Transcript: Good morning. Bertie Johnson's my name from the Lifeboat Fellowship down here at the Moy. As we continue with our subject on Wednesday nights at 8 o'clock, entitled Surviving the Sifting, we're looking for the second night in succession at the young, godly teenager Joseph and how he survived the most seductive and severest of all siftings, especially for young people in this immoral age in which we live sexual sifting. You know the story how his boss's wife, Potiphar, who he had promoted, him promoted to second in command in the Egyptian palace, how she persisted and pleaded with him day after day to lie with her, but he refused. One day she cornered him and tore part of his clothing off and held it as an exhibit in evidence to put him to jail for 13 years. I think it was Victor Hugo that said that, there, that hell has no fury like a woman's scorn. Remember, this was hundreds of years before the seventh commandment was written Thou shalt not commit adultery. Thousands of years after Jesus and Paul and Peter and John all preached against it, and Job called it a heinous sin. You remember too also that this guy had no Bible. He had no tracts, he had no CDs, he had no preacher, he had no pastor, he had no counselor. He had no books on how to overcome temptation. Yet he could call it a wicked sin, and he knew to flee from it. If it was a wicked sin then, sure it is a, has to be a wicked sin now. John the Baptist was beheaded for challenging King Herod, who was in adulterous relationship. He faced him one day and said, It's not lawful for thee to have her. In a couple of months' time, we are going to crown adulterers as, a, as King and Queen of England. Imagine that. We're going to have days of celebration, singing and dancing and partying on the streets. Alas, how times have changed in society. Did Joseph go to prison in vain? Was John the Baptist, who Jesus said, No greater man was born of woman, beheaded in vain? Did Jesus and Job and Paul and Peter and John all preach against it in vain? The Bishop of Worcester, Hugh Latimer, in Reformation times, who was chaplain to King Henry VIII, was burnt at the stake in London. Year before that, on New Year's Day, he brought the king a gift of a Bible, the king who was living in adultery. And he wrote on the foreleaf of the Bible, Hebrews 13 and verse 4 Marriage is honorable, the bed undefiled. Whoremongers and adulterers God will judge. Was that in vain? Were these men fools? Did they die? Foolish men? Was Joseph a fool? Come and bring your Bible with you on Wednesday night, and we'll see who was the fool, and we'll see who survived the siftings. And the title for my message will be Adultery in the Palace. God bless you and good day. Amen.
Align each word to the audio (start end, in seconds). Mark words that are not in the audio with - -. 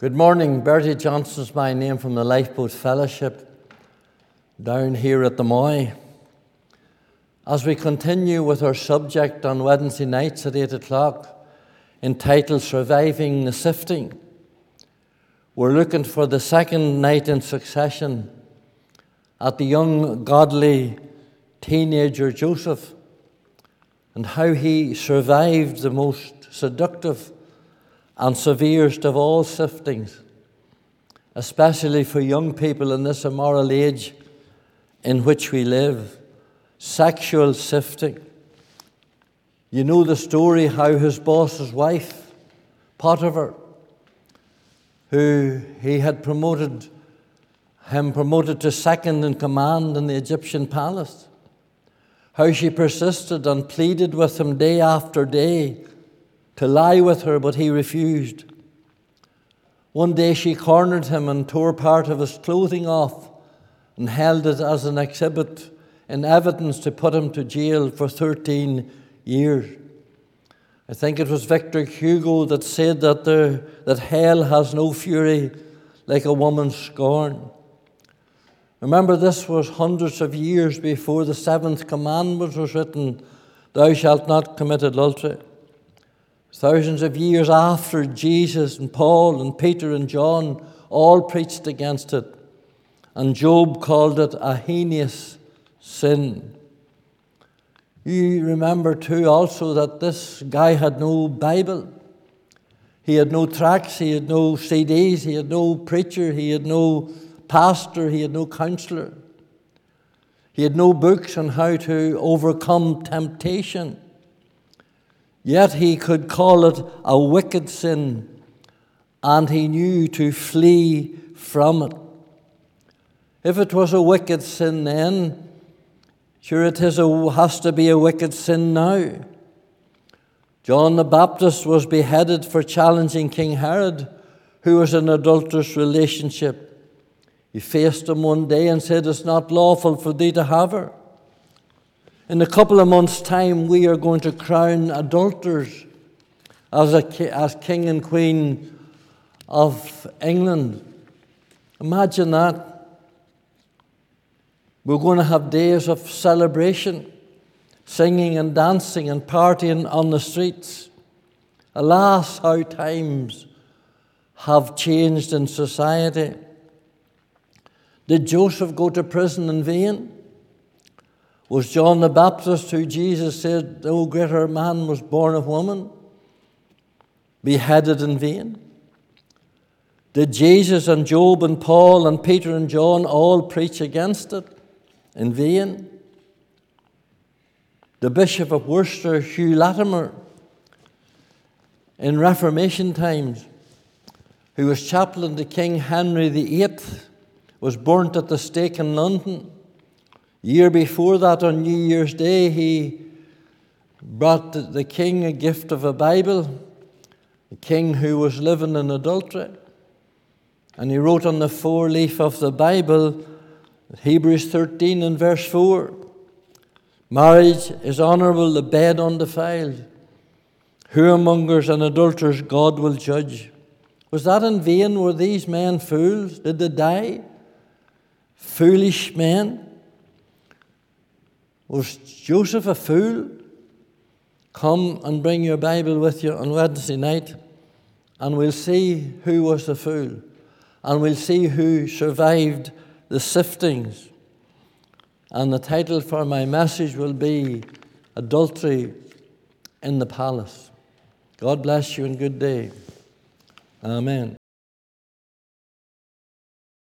Good 0.00 0.16
morning. 0.16 0.62
Bertie 0.62 0.94
Johnson's 0.94 1.54
my 1.54 1.74
name 1.74 1.98
from 1.98 2.14
the 2.14 2.24
Lifeboat 2.24 2.70
Fellowship 2.70 3.70
down 4.62 4.94
here 4.94 5.22
at 5.24 5.36
the 5.36 5.44
Moy. 5.44 5.92
As 7.46 7.66
we 7.66 7.74
continue 7.74 8.42
with 8.42 8.62
our 8.62 8.72
subject 8.72 9.44
on 9.44 9.62
Wednesday 9.62 10.06
nights 10.06 10.46
at 10.46 10.56
8 10.56 10.72
o'clock, 10.72 11.46
entitled 12.02 12.62
Surviving 12.62 13.44
the 13.44 13.52
Sifting, 13.52 14.18
we're 15.54 15.74
looking 15.74 16.04
for 16.04 16.26
the 16.26 16.40
second 16.40 17.02
night 17.02 17.28
in 17.28 17.42
succession 17.42 18.30
at 19.38 19.58
the 19.58 19.66
young, 19.66 20.24
godly 20.24 20.98
teenager 21.60 22.32
Joseph 22.32 22.94
and 24.14 24.24
how 24.24 24.54
he 24.54 24.94
survived 24.94 25.82
the 25.82 25.90
most 25.90 26.50
seductive 26.50 27.32
and 28.20 28.36
severest 28.36 29.06
of 29.06 29.16
all 29.16 29.42
siftings, 29.42 30.20
especially 31.34 32.04
for 32.04 32.20
young 32.20 32.52
people 32.52 32.92
in 32.92 33.02
this 33.02 33.24
immoral 33.24 33.72
age 33.72 34.14
in 35.02 35.24
which 35.24 35.52
we 35.52 35.64
live 35.64 36.18
sexual 36.76 37.54
sifting. 37.54 38.18
You 39.70 39.84
know 39.84 40.04
the 40.04 40.16
story 40.16 40.66
how 40.66 40.98
his 40.98 41.18
boss's 41.18 41.72
wife, 41.72 42.32
Potiphar, 42.98 43.54
who 45.10 45.62
he 45.80 46.00
had 46.00 46.22
promoted, 46.22 46.88
him 47.86 48.12
promoted 48.12 48.60
to 48.60 48.70
second 48.70 49.24
in 49.24 49.34
command 49.34 49.96
in 49.96 50.08
the 50.08 50.14
Egyptian 50.14 50.66
palace, 50.66 51.26
how 52.34 52.52
she 52.52 52.68
persisted 52.68 53.46
and 53.46 53.66
pleaded 53.66 54.12
with 54.12 54.38
him 54.38 54.58
day 54.58 54.78
after 54.82 55.24
day 55.24 55.86
to 56.60 56.68
lie 56.68 57.00
with 57.00 57.22
her, 57.22 57.40
but 57.40 57.54
he 57.54 57.70
refused. 57.70 58.44
One 59.92 60.12
day 60.12 60.34
she 60.34 60.54
cornered 60.54 61.06
him 61.06 61.26
and 61.26 61.48
tore 61.48 61.72
part 61.72 62.08
of 62.08 62.18
his 62.18 62.36
clothing 62.36 62.86
off 62.86 63.30
and 63.96 64.10
held 64.10 64.46
it 64.46 64.60
as 64.60 64.84
an 64.84 64.98
exhibit 64.98 65.74
in 66.06 66.22
evidence 66.22 66.78
to 66.80 66.92
put 66.92 67.14
him 67.14 67.32
to 67.32 67.44
jail 67.44 67.88
for 67.88 68.10
13 68.10 68.92
years. 69.24 69.74
I 70.86 70.92
think 70.92 71.18
it 71.18 71.28
was 71.28 71.46
Victor 71.46 71.84
Hugo 71.84 72.44
that 72.44 72.62
said 72.62 73.00
that, 73.00 73.24
there, 73.24 73.64
that 73.86 73.98
hell 73.98 74.42
has 74.42 74.74
no 74.74 74.92
fury 74.92 75.52
like 76.04 76.26
a 76.26 76.32
woman's 76.34 76.76
scorn. 76.76 77.48
Remember, 78.82 79.16
this 79.16 79.48
was 79.48 79.70
hundreds 79.70 80.20
of 80.20 80.34
years 80.34 80.78
before 80.78 81.24
the 81.24 81.32
seventh 81.32 81.86
commandment 81.86 82.54
was 82.54 82.74
written 82.74 83.22
Thou 83.72 83.94
shalt 83.94 84.28
not 84.28 84.58
commit 84.58 84.82
adultery. 84.82 85.38
Thousands 86.52 87.02
of 87.02 87.16
years 87.16 87.48
after 87.48 88.04
Jesus 88.04 88.78
and 88.78 88.92
Paul 88.92 89.40
and 89.40 89.56
Peter 89.56 89.92
and 89.92 90.08
John 90.08 90.66
all 90.88 91.22
preached 91.22 91.66
against 91.66 92.12
it, 92.12 92.26
and 93.14 93.34
Job 93.34 93.80
called 93.80 94.18
it 94.18 94.34
a 94.38 94.56
heinous 94.56 95.38
sin. 95.78 96.56
You 98.04 98.44
remember 98.44 98.94
too 98.94 99.26
also 99.26 99.74
that 99.74 100.00
this 100.00 100.42
guy 100.42 100.74
had 100.74 100.98
no 100.98 101.28
Bible. 101.28 101.92
He 103.02 103.14
had 103.14 103.30
no 103.30 103.46
tracts, 103.46 103.98
he 103.98 104.12
had 104.12 104.28
no 104.28 104.52
CDs, 104.52 105.20
he 105.20 105.34
had 105.34 105.48
no 105.48 105.76
preacher, 105.76 106.32
he 106.32 106.50
had 106.50 106.66
no 106.66 107.10
pastor, 107.48 108.10
he 108.10 108.22
had 108.22 108.32
no 108.32 108.46
counselor. 108.46 109.14
He 110.52 110.64
had 110.64 110.76
no 110.76 110.92
books 110.92 111.38
on 111.38 111.50
how 111.50 111.76
to 111.76 112.18
overcome 112.20 113.02
temptation. 113.02 114.00
Yet 115.42 115.74
he 115.74 115.96
could 115.96 116.28
call 116.28 116.64
it 116.66 116.84
a 117.04 117.18
wicked 117.18 117.68
sin, 117.68 118.42
and 119.22 119.48
he 119.48 119.68
knew 119.68 120.06
to 120.08 120.32
flee 120.32 121.16
from 121.34 121.82
it. 121.82 121.92
If 123.42 123.58
it 123.58 123.72
was 123.72 123.92
a 123.92 124.02
wicked 124.02 124.42
sin 124.42 124.84
then, 124.84 125.48
sure 126.40 126.64
it 126.64 126.80
is 126.80 126.98
a, 126.98 127.30
has 127.30 127.60
to 127.60 127.72
be 127.72 127.88
a 127.88 127.98
wicked 127.98 128.34
sin 128.34 128.74
now. 128.74 129.24
John 130.62 130.96
the 130.96 131.04
Baptist 131.04 131.64
was 131.64 131.86
beheaded 131.86 132.44
for 132.44 132.62
challenging 132.62 133.30
King 133.30 133.56
Herod, 133.56 134.08
who 134.62 134.76
was 134.76 134.92
in 134.92 135.08
adulterous 135.08 135.74
relationship. 135.74 136.66
He 137.52 137.60
faced 137.60 138.08
him 138.08 138.22
one 138.22 138.46
day 138.46 138.68
and 138.68 138.82
said, 138.82 139.06
It's 139.06 139.24
not 139.24 139.50
lawful 139.50 139.96
for 139.96 140.12
thee 140.12 140.32
to 140.32 140.44
have 140.44 140.72
her. 140.72 140.92
In 142.30 142.40
a 142.40 142.46
couple 142.46 142.78
of 142.78 142.86
months' 142.86 143.20
time, 143.20 143.66
we 143.66 143.88
are 143.88 143.96
going 143.96 144.20
to 144.20 144.30
crown 144.30 144.92
adulterers 144.92 145.84
as, 146.72 146.94
a, 146.94 147.34
as 147.36 147.56
King 147.60 147.88
and 147.88 148.00
Queen 148.00 148.78
of 149.48 150.06
England. 150.22 150.80
Imagine 151.80 152.30
that. 152.30 152.86
We're 154.84 154.98
going 154.98 155.18
to 155.18 155.24
have 155.24 155.50
days 155.50 155.88
of 155.88 156.08
celebration, 156.08 157.10
singing 157.84 158.38
and 158.38 158.54
dancing 158.54 159.10
and 159.10 159.22
partying 159.22 159.92
on 159.92 160.10
the 160.10 160.20
streets. 160.20 160.88
Alas, 161.74 162.38
how 162.38 162.62
times 162.62 163.46
have 164.36 164.76
changed 164.76 165.32
in 165.32 165.48
society. 165.48 166.34
Did 168.06 168.28
Joseph 168.28 168.76
go 168.76 168.88
to 168.88 169.02
prison 169.02 169.48
in 169.48 169.64
vain? 169.64 170.19
Was 171.50 171.68
John 171.68 171.98
the 171.98 172.08
Baptist, 172.08 172.70
who 172.70 172.86
Jesus 172.86 173.42
said, 173.42 173.82
No 173.84 174.06
greater 174.06 174.46
man 174.46 174.86
was 174.86 175.02
born 175.02 175.34
of 175.34 175.48
woman, 175.48 175.90
beheaded 177.42 178.00
in 178.02 178.16
vain? 178.20 178.56
Did 180.12 180.32
Jesus 180.32 180.86
and 180.86 181.04
Job 181.04 181.42
and 181.42 181.60
Paul 181.60 182.06
and 182.06 182.22
Peter 182.22 182.54
and 182.54 182.70
John 182.70 183.04
all 183.04 183.42
preach 183.42 183.80
against 183.80 184.32
it 184.32 184.46
in 185.16 185.32
vain? 185.32 185.90
The 187.98 188.10
Bishop 188.10 188.52
of 188.52 188.68
Worcester, 188.68 189.18
Hugh 189.20 189.56
Latimer, 189.56 190.14
in 191.98 192.20
Reformation 192.20 192.94
times, 192.94 193.44
who 194.54 194.66
was 194.66 194.88
chaplain 194.88 195.34
to 195.34 195.44
King 195.44 195.80
Henry 195.80 196.28
VIII, 196.28 196.78
was 197.58 197.76
burnt 197.76 198.14
at 198.14 198.28
the 198.28 198.38
stake 198.38 198.78
in 198.78 198.94
London. 198.94 199.50
Year 200.42 200.70
before 200.70 201.18
that, 201.18 201.42
on 201.42 201.62
New 201.62 201.76
Year's 201.76 202.14
Day, 202.14 202.48
he 202.50 203.00
brought 204.02 204.52
the 204.52 204.84
king 204.84 205.24
a 205.24 205.32
gift 205.32 205.70
of 205.70 205.84
a 205.84 205.92
Bible, 205.92 206.60
the 207.50 207.56
king 207.56 207.94
who 207.94 208.18
was 208.18 208.40
living 208.40 208.74
in 208.74 208.90
adultery. 208.90 209.50
And 210.76 210.90
he 210.90 210.96
wrote 210.96 211.26
on 211.26 211.40
the 211.40 211.48
foreleaf 211.48 212.20
of 212.20 212.40
the 212.40 212.50
Bible, 212.50 213.26
Hebrews 214.02 214.50
13 214.50 215.02
and 215.02 215.18
verse 215.18 215.46
4 215.46 215.94
Marriage 217.10 217.72
is 217.82 217.98
honorable, 217.98 218.52
the 218.52 218.62
bed 218.62 219.00
undefiled. 219.00 219.84
Whoremongers 220.94 221.68
and 221.68 221.82
adulterers 221.82 222.40
God 222.42 222.78
will 222.78 222.94
judge. 222.94 223.50
Was 224.10 224.24
that 224.24 224.42
in 224.42 224.60
vain? 224.60 224.98
Were 224.98 225.12
these 225.12 225.46
men 225.46 225.80
fools? 225.80 226.38
Did 226.38 226.58
they 226.58 226.68
die? 226.68 227.22
Foolish 228.36 229.14
men? 229.14 229.69
Was 231.70 231.94
Joseph 231.98 232.66
a 232.66 232.74
fool? 232.74 233.30
Come 234.52 235.00
and 235.04 235.22
bring 235.22 235.44
your 235.44 235.56
Bible 235.56 236.00
with 236.00 236.24
you 236.24 236.32
on 236.32 236.50
Wednesday 236.50 236.96
night, 236.96 237.32
and 238.18 238.36
we'll 238.36 238.50
see 238.50 239.14
who 239.22 239.44
was 239.44 239.66
the 239.66 239.76
fool, 239.76 240.20
and 240.82 241.00
we'll 241.00 241.14
see 241.14 241.46
who 241.46 241.86
survived 241.86 242.72
the 243.08 243.18
siftings. 243.18 244.08
And 245.30 245.52
the 245.52 245.60
title 245.60 246.00
for 246.00 246.24
my 246.24 246.44
message 246.44 246.96
will 246.96 247.12
be 247.12 247.62
Adultery 248.16 248.92
in 249.80 250.00
the 250.00 250.06
Palace. 250.06 250.72
God 251.36 251.62
bless 251.62 251.96
you 251.96 252.04
and 252.04 252.18
good 252.18 252.40
day. 252.40 252.72
Amen. 253.84 254.39